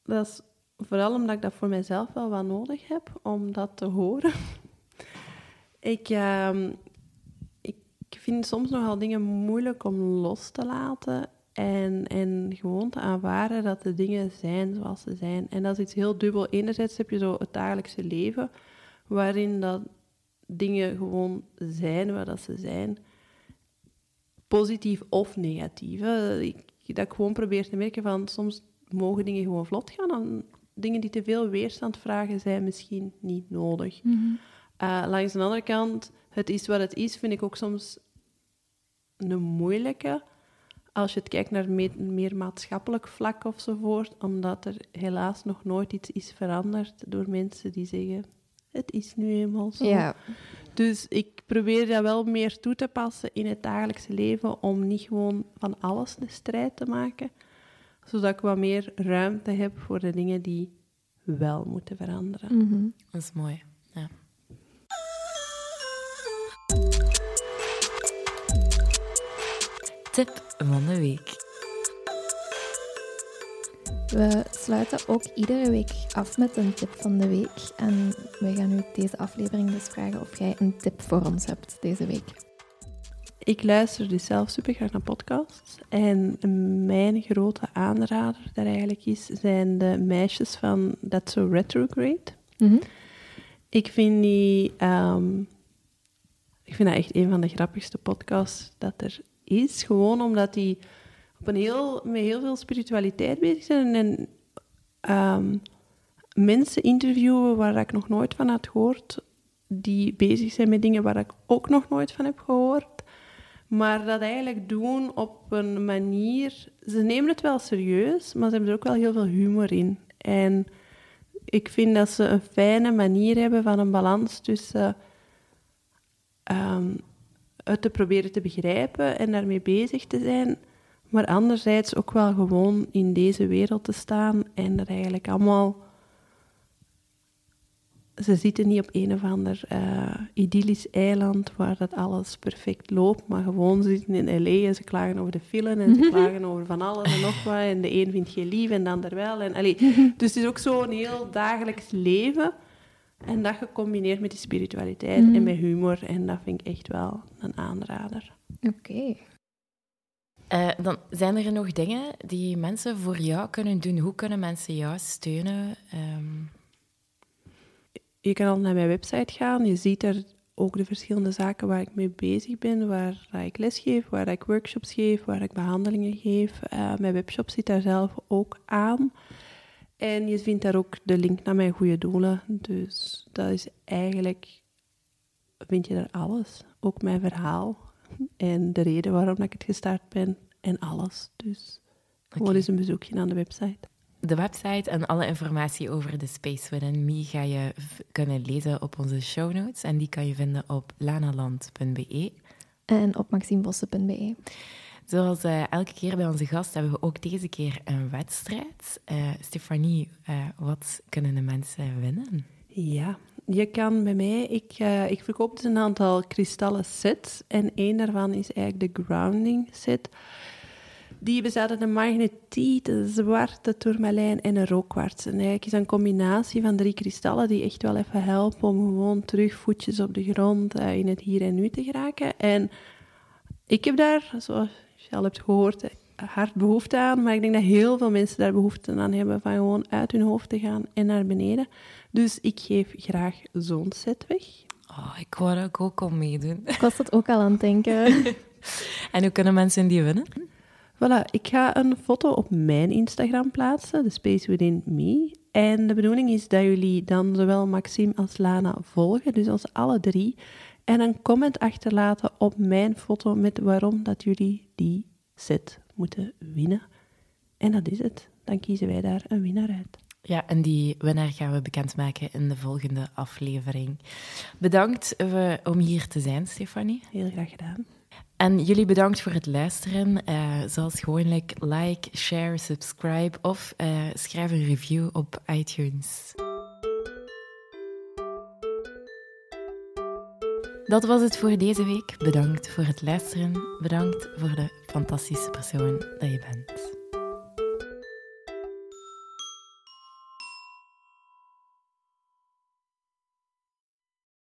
[0.03, 0.41] dat is
[0.87, 4.31] vooral omdat ik dat voor mezelf wel wat nodig heb, om dat te horen.
[5.79, 6.71] ik, ehm,
[8.09, 13.63] ik vind soms nogal dingen moeilijk om los te laten en, en gewoon te aanvaarden
[13.63, 15.47] dat de dingen zijn zoals ze zijn.
[15.49, 16.47] En dat is iets heel dubbel.
[16.47, 18.51] Enerzijds heb je zo het dagelijkse leven,
[19.07, 19.81] waarin dat
[20.47, 22.97] dingen gewoon zijn waar dat ze zijn
[24.47, 26.01] positief of negatief.
[26.39, 30.11] Ik, dat ik gewoon probeer te merken van soms mogen dingen gewoon vlot gaan.
[30.11, 30.45] En
[30.75, 34.01] dingen die te veel weerstand vragen zijn misschien niet nodig.
[34.77, 37.97] Eh, langs de andere kant, het is wat het is, vind ik ook soms
[39.17, 40.23] een moeilijke.
[40.91, 45.93] Als je het kijkt naar me- meer maatschappelijk vlak ofzovoort, omdat er helaas nog nooit
[45.93, 48.25] iets is veranderd door mensen die zeggen:
[48.71, 49.85] Het is nu eenmaal zo.
[49.85, 50.15] Ja.
[50.73, 55.01] Dus ik probeer dat wel meer toe te passen in het dagelijkse leven om niet
[55.01, 57.31] gewoon van alles een strijd te maken,
[58.05, 60.77] zodat ik wat meer ruimte heb voor de dingen die
[61.23, 62.57] wel moeten veranderen.
[62.57, 62.87] Mhm.
[63.11, 63.63] Dat is mooi.
[63.93, 64.09] Ja.
[70.11, 71.43] Tip van de week.
[74.07, 77.71] We sluiten ook iedere week af met een tip van de week.
[77.75, 78.07] En
[78.39, 82.05] we gaan u deze aflevering dus vragen of jij een tip voor ons hebt deze
[82.05, 82.44] week.
[83.45, 85.77] Ik luister dus zelf super graag naar podcasts.
[85.89, 86.37] En
[86.85, 92.31] mijn grote aanrader daar eigenlijk is, zijn de meisjes van That's So Retrograde.
[92.57, 92.77] Mhm.
[93.69, 94.73] Ik vind die...
[94.77, 95.39] ehm,
[96.63, 99.83] ik vind dat echt een van de grappigste podcasts dat er is.
[99.83, 100.77] Gewoon omdat die
[101.39, 103.95] op een heel, met heel veel spiritualiteit bezig zijn.
[103.95, 104.27] En
[104.99, 105.57] ehm,
[106.33, 109.21] mensen interviewen waar ik nog nooit van had gehoord.
[109.67, 112.94] Die bezig zijn met dingen waar ik ook nog nooit van heb gehoord.
[113.67, 116.67] Maar dat eigenlijk doen op een manier...
[116.85, 119.99] Ze nemen het wel serieus, maar ze hebben er ook wel heel veel humor in.
[120.17, 120.65] En
[121.45, 124.95] ik vind dat ze een fijne manier hebben van een balans tussen
[126.43, 126.95] ehm,
[127.63, 130.57] het te proberen te begrijpen en daarmee bezig te zijn,
[131.09, 135.83] maar anderzijds ook wel gewoon in deze wereld te staan en dat eigenlijk allemaal...
[138.23, 143.27] Ze zitten niet op een of ander eh, idyllisch eiland waar dat alles perfect loopt,
[143.27, 144.67] maar gewoon zitten in L.A.
[144.67, 147.53] en ze klagen over de file en ze klagen over van alles en nog wat.
[147.53, 149.41] En de een vindt je lief en de ander wel.
[149.41, 149.75] En, allee,
[150.17, 152.53] dus het is ook zo'n heel dagelijks leven.
[153.25, 155.35] En dat gecombineerd met die spiritualiteit Mhm.
[155.35, 155.99] en met humor.
[156.07, 158.33] En dat vind ik echt wel een aanrader.
[158.61, 159.15] Oké.
[160.47, 163.97] Eh, dan zijn er nog dingen die mensen voor jou kunnen doen.
[163.97, 165.75] Hoe kunnen mensen jou steunen?
[165.91, 166.23] Ehm,
[168.25, 169.65] Je kan al naar mijn website gaan.
[169.65, 170.23] Je ziet er
[170.53, 172.87] ook de verschillende zaken waar ik mee bezig ben.
[172.87, 176.61] Waar ik lesgeef, waar ik workshops geef, waar ik behandelingen geef.
[176.61, 179.11] Eh, mijn webshop zit daar zelf ook aan.
[179.97, 182.41] En je vindt daar ook de link naar mijn goede doelen.
[182.47, 184.61] Dus dat is eigenlijk...
[185.57, 186.63] Vind je daar alles.
[186.79, 187.77] Ook mijn verhaal.
[188.37, 190.37] En de reden waarom ik het gestart ben.
[190.61, 191.29] En alles.
[191.35, 191.81] Dus
[192.29, 193.87] gewoon eens een bezoekje aan de website.
[194.25, 197.73] De website en alle informatie over de Space Within Me ga je
[198.11, 199.83] kunnen lezen op onze show notes.
[199.83, 202.31] En die kan je vinden op lanaland.be.
[202.85, 204.35] En op maximebossen.be.
[205.05, 209.01] Zoals eh, elke keer bij onze gast hebben we ook deze keer een wedstrijd.
[209.05, 212.45] Eh, Stefanie, eh, wat kunnen de mensen winnen?
[212.67, 217.71] Ja, je kan bij mij, ik, eh, ik verkoop dus een aantal kristallen sets en
[217.75, 220.09] één daarvan is eigenlijk de grounding set.
[221.25, 225.25] Die bestaat uit een magnetiet, een zwarte tourmalijn en een rookkwarts.
[225.25, 228.87] En eigenlijk is dat een combinatie van drie kristallen die echt wel even helpen om
[228.87, 232.39] gewoon terug voetjes op de grond eh, in het hier en nu te geraken.
[232.39, 232.71] En
[233.67, 235.89] ik heb daar, zoals je al hebt gehoord, eh,
[236.29, 237.23] hard behoefte aan.
[237.23, 240.21] Maar ik denk dat heel veel mensen daar behoefte aan hebben van gewoon uit hun
[240.21, 241.67] hoofd te gaan en naar beneden.
[242.11, 244.43] Dus ik geef graag zo'n set weg.
[244.89, 246.61] Oh, ik wou er ook om meedoen.
[246.65, 248.13] Ik was dat ook al aan het denken.
[249.11, 250.25] En hoe kunnen mensen die winnen?
[250.95, 255.35] Voilà, ik ga een foto op mijn Instagram plaatsen, The Space Within Me.
[255.51, 259.99] En de bedoeling is dat jullie dan zowel Maxime als Lana volgen, dus ons alle
[259.99, 260.35] drie.
[260.83, 266.81] En een comment achterlaten op mijn foto met waarom dat jullie die set moeten winnen.
[267.57, 268.29] En dat is het.
[268.43, 269.97] Dan kiezen wij daar een winnaar uit.
[270.21, 273.97] Ja, en die winnaar gaan we bekendmaken in de volgende aflevering.
[274.57, 277.03] Bedankt eh, om hier te zijn, Stefanie.
[277.11, 277.85] Heel graag gedaan.
[278.45, 280.25] En jullie bedankt voor het luisteren.
[280.25, 286.33] Eh, zoals gewoonlijk, like, share, subscribe of eh, schrijf een review op iTunes.
[290.85, 292.15] Dat was het voor deze week.
[292.17, 293.51] Bedankt voor het luisteren.
[293.81, 297.04] Bedankt voor de fantastische persoon dat je bent.